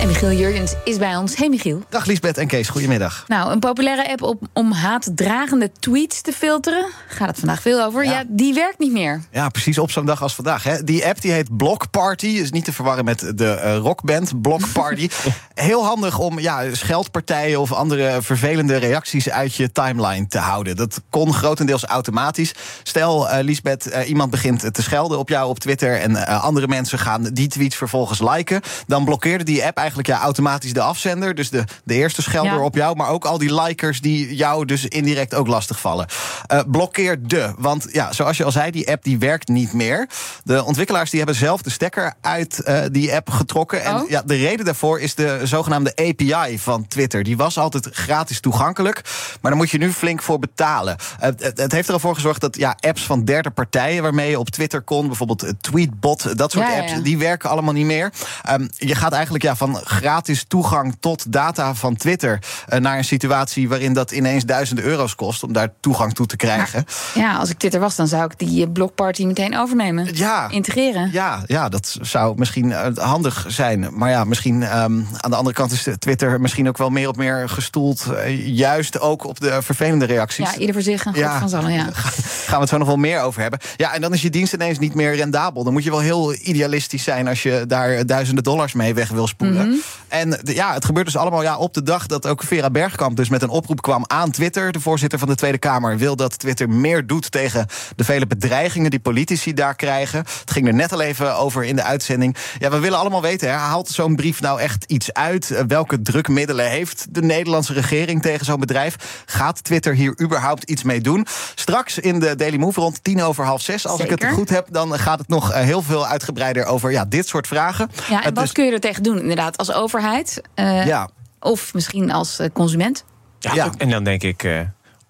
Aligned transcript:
En 0.00 0.06
Michiel 0.06 0.32
Jurgens 0.32 0.74
is 0.84 0.96
bij 0.98 1.16
ons. 1.16 1.36
Hey 1.36 1.48
Michiel. 1.48 1.82
Dag 1.88 2.04
Liesbeth 2.06 2.38
en 2.38 2.46
Kees, 2.46 2.68
goedemiddag. 2.68 3.24
Nou, 3.28 3.52
een 3.52 3.58
populaire 3.58 4.08
app 4.10 4.22
op, 4.22 4.42
om 4.52 4.72
haatdragende 4.72 5.70
tweets 5.78 6.20
te 6.20 6.32
filteren. 6.32 6.86
Gaat 7.08 7.28
het 7.28 7.38
vandaag 7.38 7.62
veel 7.62 7.82
over? 7.84 8.04
Ja, 8.04 8.10
Ja. 8.10 8.24
die 8.28 8.54
werkt 8.54 8.78
niet 8.78 8.92
meer. 8.92 9.20
Ja, 9.30 9.48
precies 9.48 9.78
op 9.78 9.90
zo'n 9.90 10.06
dag 10.06 10.22
als 10.22 10.34
vandaag. 10.34 10.62
Hè. 10.62 10.84
Die 10.84 11.06
app 11.06 11.20
die 11.20 11.32
heet 11.32 11.56
Block 11.56 11.90
Party. 11.90 12.26
Is 12.26 12.50
niet 12.50 12.64
te 12.64 12.72
verwarren 12.72 13.04
met 13.04 13.32
de 13.34 13.50
eh, 13.50 13.76
rockband 13.76 14.42
Block 14.42 14.72
Party. 14.72 15.08
Heel 15.54 15.84
handig 15.84 16.18
om 16.18 16.38
ja, 16.38 16.74
scheldpartijen 16.74 17.60
of 17.60 17.72
andere 17.72 18.22
vervelende 18.22 18.76
reacties 18.76 19.30
uit 19.30 19.54
je 19.54 19.72
timeline 19.72 20.26
te 20.26 20.38
houden. 20.38 20.76
Dat 20.76 21.00
kon 21.10 21.34
grotendeels 21.34 21.84
automatisch. 21.84 22.52
Stel, 22.82 23.28
eh 23.28 23.44
Liesbeth, 23.44 23.88
eh, 23.90 24.08
iemand 24.08 24.30
begint 24.30 24.74
te 24.74 24.82
schelden 24.82 25.18
op 25.18 25.28
jou 25.28 25.48
op 25.48 25.58
Twitter. 25.58 26.00
en 26.00 26.26
andere 26.26 26.68
mensen 26.68 26.98
gaan 26.98 27.22
die 27.22 27.48
tweets 27.48 27.76
vervolgens 27.76 28.20
liken. 28.20 28.60
Dan 28.86 29.04
blokkeerde 29.04 29.44
die 29.44 29.54
app 29.56 29.76
eigenlijk 29.76 29.86
ja, 29.96 30.20
automatisch 30.20 30.72
de 30.72 30.80
afzender. 30.80 31.34
Dus 31.34 31.50
de, 31.50 31.64
de 31.84 31.94
eerste 31.94 32.22
schelder 32.22 32.52
Ja. 32.52 32.58
op 32.60 32.74
jou. 32.74 32.96
Maar 32.96 33.08
ook 33.08 33.24
al 33.24 33.38
die 33.38 33.54
likers 33.62 34.00
die 34.00 34.34
jou 34.36 34.64
dus 34.64 34.84
indirect 34.86 35.34
ook 35.34 35.46
lastig 35.46 35.80
vallen. 35.80 36.06
Eh, 36.46 36.60
blokkeer 36.66 37.26
de. 37.26 37.52
Want 37.58 37.86
ja, 37.92 38.12
zoals 38.12 38.36
je 38.36 38.44
al 38.44 38.50
zei, 38.52 38.70
die 38.70 38.90
app 38.90 39.04
die 39.04 39.18
werkt 39.18 39.48
niet 39.48 39.72
meer. 39.72 40.08
De 40.44 40.64
ontwikkelaars 40.64 41.10
die 41.10 41.18
hebben 41.18 41.36
zelf 41.38 41.62
de 41.62 41.70
stekker 41.70 42.14
uit 42.20 42.60
eh, 42.60 42.80
die 42.90 43.14
app 43.14 43.30
getrokken. 43.30 43.84
En 43.84 43.96
Oh. 43.98 44.08
ja, 44.10 44.22
de 44.26 44.36
reden 44.36 44.64
daarvoor 44.64 45.00
is 45.00 45.14
de 45.14 45.40
zogenaamde 45.44 45.92
API 45.96 46.58
van 46.58 46.86
Twitter. 46.86 47.22
Die 47.22 47.36
was 47.36 47.58
altijd 47.58 47.88
gratis 47.92 48.40
toegankelijk. 48.40 49.00
Maar 49.40 49.50
daar 49.50 49.60
moet 49.60 49.70
je 49.70 49.78
nu 49.78 49.92
flink 49.92 50.22
voor 50.22 50.38
betalen. 50.38 50.96
Het, 51.18 51.42
het, 51.42 51.58
het 51.58 51.72
heeft 51.72 51.88
ervoor 51.88 52.14
gezorgd 52.14 52.40
dat 52.40 52.56
ja, 52.56 52.76
apps 52.80 53.02
van 53.02 53.24
derde 53.24 53.50
partijen 53.50 54.02
waarmee 54.02 54.30
je 54.30 54.38
op 54.38 54.50
Twitter 54.50 54.80
kon, 54.82 55.06
bijvoorbeeld 55.06 55.42
eh, 55.42 55.50
Tweetbot, 55.60 56.38
dat 56.38 56.50
soort 56.52 56.66
Ja, 56.66 56.78
apps, 56.78 56.92
ja. 56.92 56.98
die 57.00 57.18
werken 57.18 57.50
allemaal 57.50 57.72
niet 57.72 57.86
meer. 57.86 58.12
Ehm, 58.42 58.68
je 58.76 58.94
gaat 58.94 59.12
eigenlijk 59.12 59.44
ja, 59.44 59.56
van 59.56 59.77
gratis 59.84 60.44
toegang 60.48 60.96
tot 61.00 61.32
data 61.32 61.74
van 61.74 61.96
Twitter 61.96 62.38
eh, 62.68 62.80
naar 62.80 62.98
een 62.98 63.04
situatie 63.04 63.68
waarin 63.68 63.92
dat 63.92 64.10
ineens 64.10 64.44
duizenden 64.44 64.84
euro's 64.84 65.14
kost 65.14 65.42
om 65.42 65.52
daar 65.52 65.68
toegang 65.80 66.14
toe 66.14 66.26
te 66.26 66.36
krijgen. 66.36 66.84
Ja, 67.14 67.36
als 67.36 67.50
ik 67.50 67.58
Twitter 67.58 67.80
was, 67.80 67.96
dan 67.96 68.06
zou 68.08 68.24
ik 68.24 68.38
die 68.38 68.64
eh, 68.64 68.72
blokparty 68.72 69.24
meteen 69.24 69.56
overnemen. 69.58 70.08
Ja. 70.12 70.48
Integreren. 70.50 71.08
Ja, 71.12 71.42
ja, 71.46 71.68
dat 71.68 71.96
zou 72.00 72.34
misschien 72.38 72.72
eh, 72.72 72.86
handig 72.96 73.44
zijn. 73.48 73.86
Maar 73.92 74.10
ja, 74.10 74.24
misschien 74.24 74.62
ehm, 74.62 75.00
aan 75.20 75.30
de 75.30 75.36
andere 75.36 75.54
kant 75.56 75.72
is 75.72 75.86
Twitter 75.98 76.40
misschien 76.40 76.68
ook 76.68 76.78
wel 76.78 76.90
meer 76.90 77.08
op 77.08 77.16
meer 77.16 77.48
gestoeld. 77.48 78.06
eh, 78.16 78.46
juist 78.56 79.00
ook 79.00 79.24
op 79.24 79.40
de 79.40 79.62
vervelende 79.62 80.04
reacties. 80.04 80.50
Ja, 80.52 80.56
ieder 80.58 80.74
voor 80.74 80.82
zich 80.82 81.04
en 81.04 81.12
God 81.12 81.20
Ja. 81.20 81.38
van 81.38 81.48
zallen, 81.48 81.72
ja. 81.72 81.84
Gaan 82.48 82.54
we 82.54 82.60
het 82.60 82.68
zo 82.68 82.78
nog 82.78 82.86
wel 82.86 82.96
meer 82.96 83.20
over 83.20 83.40
hebben. 83.40 83.58
Ja, 83.76 83.94
en 83.94 84.00
dan 84.00 84.14
is 84.14 84.22
je 84.22 84.30
dienst 84.30 84.52
ineens 84.52 84.78
niet 84.78 84.94
meer 84.94 85.14
rendabel. 85.16 85.64
Dan 85.64 85.72
moet 85.72 85.84
je 85.84 85.90
wel 85.90 85.98
heel 86.00 86.34
idealistisch 86.34 87.02
zijn 87.02 87.28
als 87.28 87.42
je 87.42 87.64
daar 87.68 88.06
duizenden 88.06 88.44
dollars 88.44 88.72
mee 88.72 88.94
weg 88.94 89.08
wil 89.08 89.26
spoelen. 89.26 89.67
En 90.08 90.30
de- 90.30 90.54
ja, 90.54 90.72
het 90.74 90.84
gebeurt 90.84 91.06
dus 91.06 91.16
allemaal 91.16 91.42
ja, 91.42 91.56
op 91.58 91.74
de 91.74 91.82
dag 91.82 92.06
dat 92.06 92.26
ook 92.26 92.42
Vera 92.42 92.70
Bergkamp 92.70 93.16
dus 93.16 93.28
met 93.28 93.42
een 93.42 93.48
oproep 93.48 93.82
kwam 93.82 94.04
aan 94.06 94.30
Twitter. 94.30 94.72
De 94.72 94.80
voorzitter 94.80 95.18
van 95.18 95.28
de 95.28 95.34
Tweede 95.34 95.58
Kamer 95.58 95.96
wil 95.98 96.16
dat 96.16 96.38
Twitter 96.38 96.68
meer 96.70 97.06
doet 97.06 97.30
tegen 97.30 97.66
de 97.96 98.04
vele 98.04 98.26
bedreigingen 98.26 98.90
die 98.90 99.00
politici 99.00 99.54
daar 99.54 99.74
krijgen. 99.74 100.18
Het 100.18 100.50
ging 100.50 100.66
er 100.66 100.74
net 100.74 100.92
al 100.92 101.00
even 101.00 101.36
over 101.36 101.64
in 101.64 101.76
de 101.76 101.82
uitzending. 101.82 102.36
Ja, 102.58 102.70
we 102.70 102.78
willen 102.78 102.98
allemaal 102.98 103.22
weten, 103.22 103.48
hè, 103.48 103.54
haalt 103.54 103.88
zo'n 103.88 104.16
brief 104.16 104.40
nou 104.40 104.60
echt 104.60 104.84
iets 104.84 105.12
uit? 105.12 105.50
Eh, 105.50 105.62
Welke 105.68 106.02
drukmiddelen 106.02 106.70
heeft 106.70 107.06
de 107.10 107.22
Nederlandse 107.22 107.72
regering 107.72 108.22
tegen 108.22 108.44
zo'n 108.44 108.60
bedrijf? 108.60 109.22
Gaat 109.26 109.64
Twitter 109.64 109.94
hier 109.94 110.20
überhaupt 110.22 110.64
iets 110.64 110.82
mee 110.82 111.00
doen? 111.00 111.26
Straks 111.54 111.98
in 111.98 112.20
de 112.20 112.36
Daily 112.36 112.56
Move 112.56 112.80
rond 112.80 113.04
tien 113.04 113.22
over 113.22 113.44
half 113.44 113.60
zes. 113.60 113.86
Als 113.86 114.00
ik 114.00 114.10
het 114.10 114.24
goed 114.24 114.48
heb, 114.48 114.66
dan 114.70 114.98
gaat 114.98 115.18
het 115.18 115.28
nog 115.28 115.52
eh, 115.52 115.62
heel 115.62 115.82
veel 115.82 116.06
uitgebreider 116.06 116.64
over 116.64 116.90
ja, 116.90 117.04
dit 117.04 117.28
soort 117.28 117.46
vragen. 117.46 117.90
Ja, 118.08 118.24
en 118.24 118.34
wat 118.34 118.42
dus- 118.42 118.52
kun 118.52 118.64
je 118.64 118.72
er 118.72 118.80
tegen 118.80 119.02
doen, 119.02 119.20
inderdaad, 119.20 119.57
als 119.58 119.72
overheid? 119.72 120.40
eh, 120.54 120.86
ja, 120.86 121.08
Of 121.40 121.74
misschien 121.74 122.10
als 122.12 122.38
eh, 122.38 122.48
consument? 122.52 123.04
Ja, 123.38 123.54
Ja. 123.54 123.70
En 123.78 123.90
dan 123.90 124.04
denk 124.04 124.22
ik, 124.22 124.42
eh, 124.42 124.60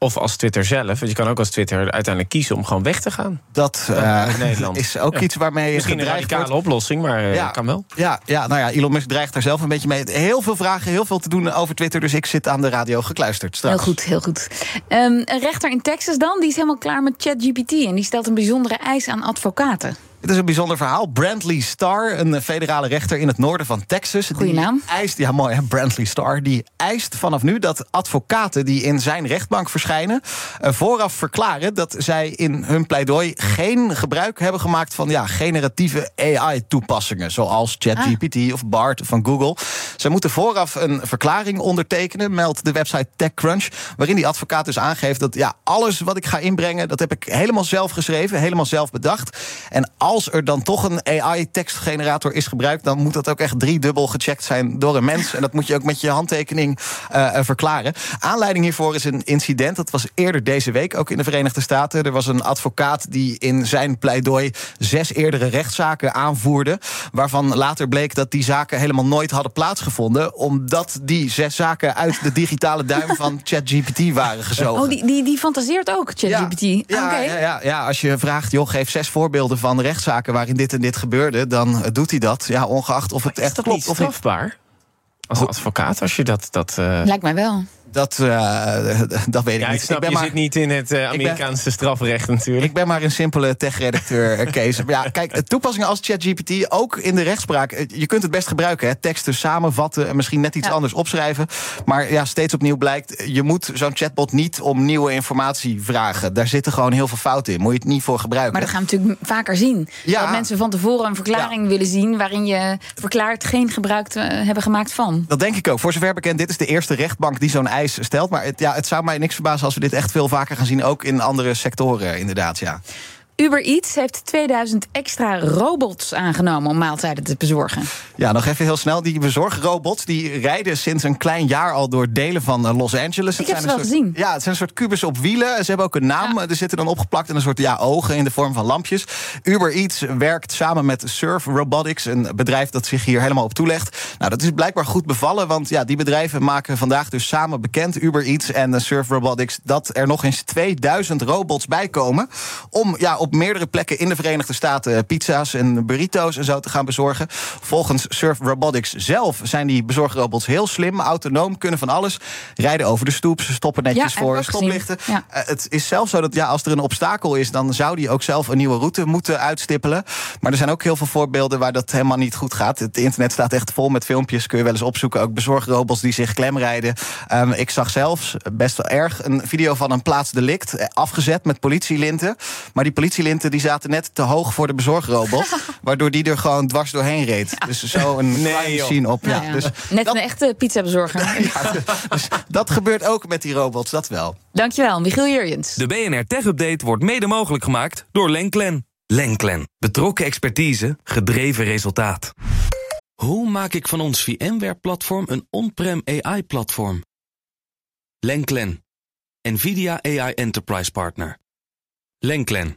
of 0.01 0.17
als 0.17 0.37
Twitter 0.37 0.65
zelf, 0.65 0.87
want 0.87 1.09
je 1.11 1.13
kan 1.15 1.29
ook 1.29 1.39
als 1.39 1.51
Twitter 1.51 1.79
uiteindelijk 1.79 2.29
kiezen 2.29 2.57
om 2.57 2.65
gewoon 2.65 2.83
weg 2.83 3.01
te 3.01 3.11
gaan. 3.11 3.41
dat 3.53 3.89
eh, 3.91 4.51
is 4.73 4.99
ook 4.99 5.15
Ja. 5.15 5.21
iets 5.21 5.35
waarmee 5.37 5.69
je 5.69 5.75
Misschien 5.75 5.99
een 5.99 6.05
radicale 6.05 6.41
wordt. 6.49 6.57
oplossing, 6.67 7.03
maar 7.03 7.21
Ja. 7.23 7.51
kan 7.51 7.67
wel. 7.67 7.85
Ja, 7.97 8.21
ja, 8.25 8.47
nou 8.47 8.61
ja, 8.61 8.71
Elon 8.71 8.93
Musk 8.93 9.09
dreigt 9.09 9.33
daar 9.33 9.43
zelf 9.43 9.61
een 9.61 9.69
beetje 9.69 9.89
mee. 9.89 10.03
Heel 10.11 10.43
veel 10.43 10.57
vragen, 10.57 10.91
heel 10.91 11.05
veel 11.05 11.19
te 11.19 11.29
doen 11.29 11.53
over 11.53 11.75
Twitter. 11.75 12.01
Dus 12.01 12.15
ik 12.15 12.27
zit 12.27 12.49
aan 12.49 12.61
de 12.61 12.69
radio 12.69 13.03
gekluisterd 13.03 13.57
straks. 13.57 13.75
Heel 13.77 13.85
goed, 13.85 14.03
heel 14.05 14.21
goed. 14.21 14.49
Ehm, 14.89 15.03
een 15.25 15.41
rechter 15.41 15.71
in 15.71 15.81
Texas 15.83 16.17
dan, 16.19 16.41
die 16.41 16.49
is 16.49 16.55
helemaal 16.55 16.79
klaar 16.79 17.03
met 17.03 17.15
ChatGPT... 17.17 17.73
en 17.73 17.95
die 17.95 18.05
stelt 18.05 18.27
een 18.27 18.35
bijzondere 18.35 18.77
eis 18.77 19.09
aan 19.09 19.23
advocaten. 19.23 19.97
Het 20.21 20.31
is 20.31 20.37
een 20.37 20.45
bijzonder 20.45 20.77
verhaal. 20.77 21.07
Brantley 21.07 21.61
Starr, 21.61 22.19
een 22.19 22.43
federale 22.43 22.89
rechter 22.89 23.19
in 23.19 23.29
het 23.29 23.39
noorden 23.39 23.67
van 23.67 23.87
Texas. 23.87 24.31
Goeie 24.35 24.53
die 24.53 24.61
naam. 24.61 24.83
Eist, 24.87 25.19
ja, 25.19 25.33
mooi, 25.33 25.55
hè? 25.55 25.63
Brantley 25.63 26.07
Starr. 26.07 26.43
Die 26.43 26.65
eist 26.77 27.17
vanaf 27.17 27.43
nu 27.43 27.59
dat 27.59 27.87
advocaten 27.91 28.65
die 28.65 28.83
in 28.83 29.01
zijn 29.01 29.27
rechtbank 29.27 29.69
verschijnen. 29.69 30.21
eh, 30.61 30.73
vooraf 30.73 31.13
verklaren 31.13 31.75
dat 31.75 31.95
zij 31.99 32.29
in 32.29 32.65
hun 32.65 32.87
pleidooi 32.87 33.33
geen 33.37 33.97
gebruik 33.97 34.39
hebben 34.41 34.61
gemaakt 34.61 34.95
van 34.95 35.09
ja, 35.09 35.27
generatieve 35.27 36.11
AI-toepassingen. 36.17 37.31
Zoals 37.31 37.77
ChatGPT 37.79 38.53
of 38.53 38.67
BART 38.67 39.01
van 39.05 39.25
Google. 39.27 39.57
Zij 39.97 40.11
moeten 40.11 40.31
vooraf 40.31 40.75
een 40.75 41.01
verklaring 41.03 41.59
ondertekenen, 41.59 42.35
meldt 42.35 42.65
de 42.65 42.73
website 42.73 43.09
TechCrunch. 43.17 43.69
Waarin 43.97 44.17
die 44.17 44.27
advocaat 44.27 44.65
dus 44.65 44.79
aangeeft 44.79 45.21
dat 45.21 45.35
ja, 45.35 45.55
alles 45.65 46.01
wat 46.01 46.17
ik 46.17 46.27
ga 46.27 46.39
inbrengen, 46.39 46.89
dat 46.89 46.99
heb 46.99 47.13
ik 47.13 47.25
helemaal 47.25 47.65
zelf 47.65 47.91
geschreven, 47.91 48.41
helemaal 48.41 48.67
zelf 48.67 48.91
bedacht. 48.91 49.39
En 49.69 49.91
als 50.09 50.33
er 50.33 50.45
dan 50.45 50.63
toch 50.63 50.83
een 50.85 51.23
AI-tekstgenerator 51.23 52.33
is 52.33 52.47
gebruikt, 52.47 52.85
dan 52.85 52.99
moet 52.99 53.13
dat 53.13 53.29
ook 53.29 53.41
echt 53.41 53.61
driedubbel 53.61 54.07
gecheckt 54.07 54.45
zijn 54.45 54.79
door 54.79 54.97
een 54.97 55.05
mens. 55.05 55.35
En 55.35 55.41
dat 55.41 55.53
moet 55.53 55.67
je 55.67 55.75
ook 55.75 55.83
met 55.83 56.01
je 56.01 56.11
handtekening 56.11 56.79
eh, 57.11 57.39
eh, 57.39 57.45
verklaren. 57.45 57.93
Aanleiding 58.19 58.65
hiervoor 58.65 58.95
is 58.95 59.05
een 59.05 59.23
incident. 59.25 59.77
Dat 59.77 59.91
was 59.91 60.07
eerder 60.15 60.45
deze 60.45 60.71
week, 60.71 60.97
ook 60.97 61.11
in 61.11 61.17
de 61.17 61.25
Verenigde 61.25 61.61
Staten. 61.61 62.03
Er 62.03 62.13
was 62.13 62.27
een 62.27 62.43
advocaat 62.43 63.13
die 63.13 63.39
in 63.39 63.67
zijn 63.67 63.99
pleidooi 63.99 64.51
zes 64.79 65.13
eerdere 65.13 65.47
rechtszaken 65.47 66.15
aanvoerde. 66.15 66.81
Waarvan 67.13 67.57
later 67.57 67.89
bleek 67.89 68.15
dat 68.15 68.31
die 68.31 68.45
zaken 68.45 68.79
helemaal 68.79 69.07
nooit 69.07 69.31
hadden 69.31 69.53
plaatsgevonden. 69.53 70.37
Omdat 70.37 70.99
die 71.03 71.31
zes 71.31 71.57
zaken 71.57 71.95
uit 71.95 72.23
de 72.23 72.33
digitale 72.33 72.85
duim 72.85 73.17
van 73.17 73.41
ChatGPT 73.45 74.13
waren 74.13 74.45
gezogen. 74.45 74.83
Oh, 74.83 74.89
die, 74.89 75.07
die, 75.07 75.25
die 75.25 75.39
fantaseert 75.39 75.91
ook, 75.91 76.13
ChatGPT. 76.15 76.61
Ja, 76.61 77.05
Oké. 77.05 77.17
ja, 77.17 77.39
ja, 77.39 77.61
ja, 77.63 77.87
als 77.87 78.01
je 78.01 78.19
vraagt, 78.19 78.53
joh, 78.53 78.69
geef 78.69 78.91
zes 78.91 79.09
voorbeelden 79.09 79.59
van 79.59 79.81
rechtszaken 79.99 80.33
waarin 80.33 80.57
dit 80.57 80.73
en 80.73 80.81
dit 80.81 80.97
gebeurde, 80.97 81.47
dan 81.47 81.83
eh, 81.85 81.91
doet 81.93 82.11
hij 82.11 82.19
dat. 82.19 82.45
Ja, 82.49 82.65
ongeacht 82.67 83.13
of 83.13 83.23
het 83.23 83.39
Is 83.39 83.45
echt 83.45 83.57
dat 83.57 83.65
klopt 83.65 83.79
niet 83.81 83.89
of 83.89 83.99
niet. 83.99 84.09
strafbaar? 84.09 84.57
Als 85.29 85.47
advocaat, 85.47 86.03
als 86.03 86.17
je 86.17 86.25
dat... 86.25 86.49
dat 86.51 86.71
eh, 86.79 87.01
Lijkt 87.05 87.23
mij 87.23 87.35
wel. 87.35 87.65
Dat, 87.91 88.19
eh, 88.19 89.01
dat 89.29 89.45
weet 89.45 89.55
ik 89.55 89.61
ja, 89.61 89.67
ik 89.67 89.73
niet. 89.73 89.81
snap, 89.81 90.01
ben 90.01 90.09
je 90.09 90.15
maar, 90.15 90.25
zit 90.25 90.33
niet 90.33 90.57
in 90.57 90.71
het 90.71 90.93
eh, 90.93 91.09
Amerikaanse 91.09 91.71
strafrecht 91.71 92.29
natuurlijk. 92.29 92.65
ik 92.67 92.73
ben 92.73 92.87
maar 92.87 93.03
een 93.03 93.11
simpele 93.11 93.57
tech-redacteur, 93.57 94.39
eh, 94.39 94.53
Kees. 94.59 94.85
Maar 94.85 95.05
ja, 95.05 95.11
kijk, 95.11 95.41
toepassingen 95.41 95.89
als 95.89 95.99
ChatGPT, 96.03 96.71
ook 96.71 96.97
in 96.97 97.15
de 97.15 97.23
rechtspraak. 97.23 97.87
Je 97.95 98.07
kunt 98.07 98.23
het 98.23 98.31
best 98.31 98.49
gebruiken, 98.49 98.89
hè. 98.89 98.95
teksten 98.95 99.35
samenvatten 99.35 100.09
en 100.09 100.17
misschien 100.17 100.41
net 100.41 100.55
iets 100.55 100.67
Ja. 100.67 100.73
anders 100.73 100.93
opschrijven. 100.93 101.47
Maar 101.85 102.13
ja, 102.13 102.25
steeds 102.25 102.55
opnieuw 102.55 102.77
blijkt, 102.77 103.23
je 103.27 103.43
moet 103.43 103.71
zo'n 103.75 103.97
chatbot 103.97 104.33
niet 104.33 104.61
om 104.61 104.85
nieuwe 104.85 105.13
informatie 105.13 105.83
vragen. 105.83 106.35
Daar 106.35 106.47
zitten 106.49 106.73
gewoon 106.73 106.93
heel 106.93 107.09
veel 107.09 107.17
fouten 107.17 107.53
in. 107.53 107.61
Moet 107.61 107.73
je 107.73 107.79
het 107.79 107.89
niet 107.89 108.03
voor 108.03 108.19
gebruiken. 108.19 108.53
Maar 108.53 108.61
dat 108.61 108.71
gaan 108.71 108.85
we 108.87 108.97
natuurlijk 108.97 109.19
vaker 109.23 109.57
zien. 109.57 109.89
Ja. 110.05 110.21
Dat 110.21 110.31
mensen 110.31 110.59
van 110.59 110.71
tevoren 110.71 111.07
een 111.07 111.15
verklaring 111.15 111.69
willen 111.69 111.87
zien... 111.87 112.17
waarin 112.17 112.47
je 112.47 112.79
verklaart 112.95 113.45
geen 113.45 113.71
gebruik 113.71 114.09
te 114.09 114.21
hebben 114.21 114.63
gemaakt 114.63 114.93
van. 114.93 115.25
Dat 115.29 115.41
denk 115.41 115.57
ik 115.57 115.69
ook. 115.69 115.79
Voor 115.79 115.93
zover 115.93 116.15
bekend, 116.15 116.39
dit 116.39 116.51
is 116.51 116.57
de 116.57 116.67
eerste 116.67 116.95
rechtbank 116.95 117.41
die 117.41 117.51
zo'n 117.51 117.69
stelt. 117.87 118.31
Maar 118.31 118.45
het, 118.45 118.61
ja, 118.61 118.75
het 118.75 118.87
zou 118.87 119.05
mij 119.05 119.19
niks 119.19 119.35
verbazen 119.35 119.65
als 119.65 119.75
we 119.75 119.81
dit 119.81 119.93
echt 119.93 120.11
veel 120.11 120.29
vaker 120.29 120.57
gaan 120.57 120.67
zien. 120.67 120.85
Ook 120.85 121.05
in 121.05 121.21
andere 121.21 121.55
sectoren, 121.55 122.19
inderdaad. 122.19 122.59
Ja. 122.59 122.81
Uber 123.41 123.65
Eats 123.65 123.95
heeft 123.95 124.25
2000 124.27 124.87
extra 124.93 125.39
robots 125.41 126.15
aangenomen 126.15 126.71
om 126.71 126.79
maaltijden 126.79 127.25
te 127.25 127.35
bezorgen. 127.39 127.83
ja, 128.17 128.33
nog 128.33 128.47
even 128.47 128.65
heel 128.65 128.77
snel. 128.77 129.03
Die 129.03 129.19
bezorgrobots 129.19 130.05
die 130.05 130.39
rijden 130.39 130.77
sinds 130.77 131.03
een 131.03 131.17
klein 131.17 131.47
jaar 131.47 131.73
al 131.73 131.89
door 131.89 132.07
delen 132.13 132.43
van 132.43 132.67
eh, 132.67 132.77
Los 132.77 132.95
Angeles. 132.95 133.39
Ik 133.39 133.47
Het 133.47 133.47
heb 133.47 133.57
zijn 133.57 133.61
ze 133.61 133.67
wel 133.67 133.77
soort- 133.77 133.89
gezien. 133.89 134.13
Ja, 134.17 134.33
het 134.33 134.43
zijn 134.43 134.55
een 134.55 134.61
soort 134.61 134.73
kubus 134.73 135.03
op 135.05 135.19
wielen. 135.19 135.57
Ze 135.59 135.65
hebben 135.67 135.87
ook 135.87 135.95
een 135.95 136.07
naam. 136.07 136.39
Er 136.39 136.57
zitten 136.57 136.79
dan 136.79 136.87
opgeplakt 136.87 137.29
in 137.29 137.35
een 137.37 137.41
soort 137.43 137.59
ja, 137.59 137.77
ogen 137.77 138.17
in 138.17 138.25
de 138.25 138.31
vorm 138.31 138.53
van 138.53 138.65
lampjes. 138.65 139.05
Uber 139.43 139.73
Eats 139.73 140.01
werkt 140.19 140.53
samen 140.53 140.85
met 140.87 141.03
Surf 141.07 141.45
Robotics, 141.45 142.05
een 142.05 142.29
bedrijf 142.35 142.71
dat 142.71 142.87
zich 142.87 143.05
hier 143.05 143.21
helemaal 143.21 143.45
op 143.45 143.55
toelegt. 143.55 143.97
Nou, 144.19 144.31
dat 144.31 144.43
is 144.43 144.51
blijkbaar 144.55 144.87
goed 144.87 145.07
bevallen, 145.07 145.47
want 145.49 145.69
ja, 145.69 145.85
die 145.85 145.97
bedrijven 145.97 146.43
maken 146.43 146.77
vandaag 146.79 147.09
dus 147.09 147.27
samen 147.29 147.61
bekend, 147.61 148.03
Uber 148.03 148.25
Eats 148.25 148.53
en 148.53 148.75
eh, 148.75 148.81
Surf 148.81 149.09
Robotics, 149.09 149.59
dat 149.63 149.91
er 149.93 150.07
nog 150.07 150.25
eens 150.25 150.43
2000 150.43 151.23
robots 151.23 151.67
bij 151.67 151.89
komen 151.89 152.29
om 152.71 152.97
ja, 152.99 153.17
op 153.17 153.27
op 153.29 153.35
meerdere 153.35 153.67
plekken 153.67 153.99
in 153.99 154.09
de 154.09 154.17
Verenigde 154.17 154.53
Staten 154.53 155.07
pizza's 155.07 155.55
en 155.55 155.87
burrito's 155.87 156.37
en 156.37 156.45
zo 156.45 156.61
te 156.61 156.69
gaan 156.69 156.85
bezorgen. 156.85 157.27
Volgens 157.61 158.05
Surf 158.09 158.39
Robotics 158.39 158.93
zelf 158.95 159.41
zijn 159.43 159.67
die 159.67 159.85
bezorgrobots 159.85 160.47
heel 160.47 160.67
slim, 160.67 161.01
autonoom, 161.01 161.59
kunnen 161.59 161.79
van 161.79 161.89
alles. 161.89 162.19
Rijden 162.55 162.87
over 162.87 163.05
de 163.05 163.11
stoep, 163.11 163.41
ze 163.41 163.53
stoppen 163.53 163.83
netjes 163.83 164.15
Ja, 164.15 164.21
voor 164.21 164.45
stoplichten. 164.45 164.97
Ja. 165.07 165.25
Eh, 165.29 165.47
het 165.47 165.67
is 165.69 165.89
zelfs 165.89 166.11
zo 166.11 166.21
dat 166.21 166.35
ja, 166.35 166.47
als 166.47 166.63
er 166.65 166.73
een 166.73 166.79
obstakel 166.79 167.35
is, 167.35 167.51
dan 167.51 167.75
zou 167.75 167.97
die 167.97 168.11
ook 168.11 168.23
zelf 168.23 168.49
een 168.49 168.57
nieuwe 168.57 168.79
route 168.79 169.07
moeten 169.07 169.41
uitstippelen. 169.41 170.03
Maar 170.41 170.53
er 170.53 170.59
zijn 170.59 170.71
ook 170.71 170.83
heel 170.83 170.97
veel 170.97 171.07
voorbeelden 171.07 171.59
waar 171.59 171.73
dat 171.73 171.91
helemaal 171.91 172.17
niet 172.17 172.35
goed 172.35 172.55
gaat. 172.55 172.79
Het 172.79 172.97
internet 172.97 173.33
staat 173.33 173.53
echt 173.53 173.73
vol 173.73 173.89
met 173.89 174.05
filmpjes, 174.05 174.47
kun 174.47 174.59
je 174.59 174.65
wel 174.65 174.73
eens 174.73 174.83
opzoeken. 174.83 175.21
Ook 175.21 175.35
bezorgrobots 175.35 176.01
die 176.01 176.13
zich 176.13 176.33
klemrijden. 176.33 176.95
Ehm, 177.27 177.53
ik 177.53 177.71
zag 177.71 177.91
zelfs, 177.91 178.37
best 178.53 178.77
wel 178.77 178.87
erg, 178.87 179.25
een 179.25 179.43
video 179.45 179.75
van 179.75 179.91
een 179.91 180.03
plaatsdelict. 180.03 180.75
eh, 180.75 180.87
Afgezet 180.93 181.45
met 181.45 181.61
politielinten. 181.61 182.37
Maar 182.73 182.85
die 182.85 182.93
politielinten 183.19 183.51
die 183.51 183.61
zaten 183.71 183.91
net 183.91 184.15
te 184.15 184.23
hoog 184.23 184.55
voor 184.55 184.67
de 184.67 184.75
bezorgrobot. 184.75 185.57
waardoor 185.83 186.11
die 186.11 186.25
er 186.25 186.39
gewoon 186.39 186.67
dwars 186.67 186.91
doorheen 186.91 187.25
reed. 187.25 187.55
Dus 187.67 187.85
zo 187.85 188.19
een 188.19 188.43
Nee, 188.43 188.79
scene 188.79 189.09
op. 189.09 189.25
Ja, 189.25 189.43
ja, 189.43 189.53
dus, 189.53 189.65
Net 189.91 190.05
dat, 190.05 190.15
een 190.15 190.21
echte 190.21 190.55
pizza 190.59 190.83
bezorger. 190.83 191.51
dus 192.09 192.29
dat 192.49 192.71
gebeurt 192.71 193.05
ook 193.07 193.29
met 193.29 193.43
die 193.43 193.53
robots, 193.53 193.91
dat 193.91 194.09
wel. 194.09 194.37
Dankjewel, 194.53 195.01
Michiel 195.01 195.27
Jurjens. 195.29 195.75
De 195.75 195.87
BNR 195.87 196.27
Tech 196.27 196.45
Update 196.45 196.85
wordt 196.85 197.03
mede 197.03 197.27
mogelijk 197.27 197.65
gemaakt 197.65 198.07
door 198.13 198.31
Lenklen. 198.31 198.87
Lenklen. 199.07 199.69
Betrokken 199.79 200.25
expertise, 200.25 200.99
gedreven 201.05 201.65
resultaat. 201.65 202.33
Hoe 203.15 203.51
maak 203.51 203.73
ik 203.73 203.89
van 203.89 204.01
ons 204.01 204.23
VMware-platform 204.25 205.25
een 205.29 205.47
on-prem 205.51 206.03
AI-platform? 206.05 207.03
Lenklen. 208.19 208.85
NVIDIA 209.49 210.03
AI 210.03 210.33
Enterprise 210.33 210.91
Partner. 210.91 211.39
Lenklen. 212.19 212.77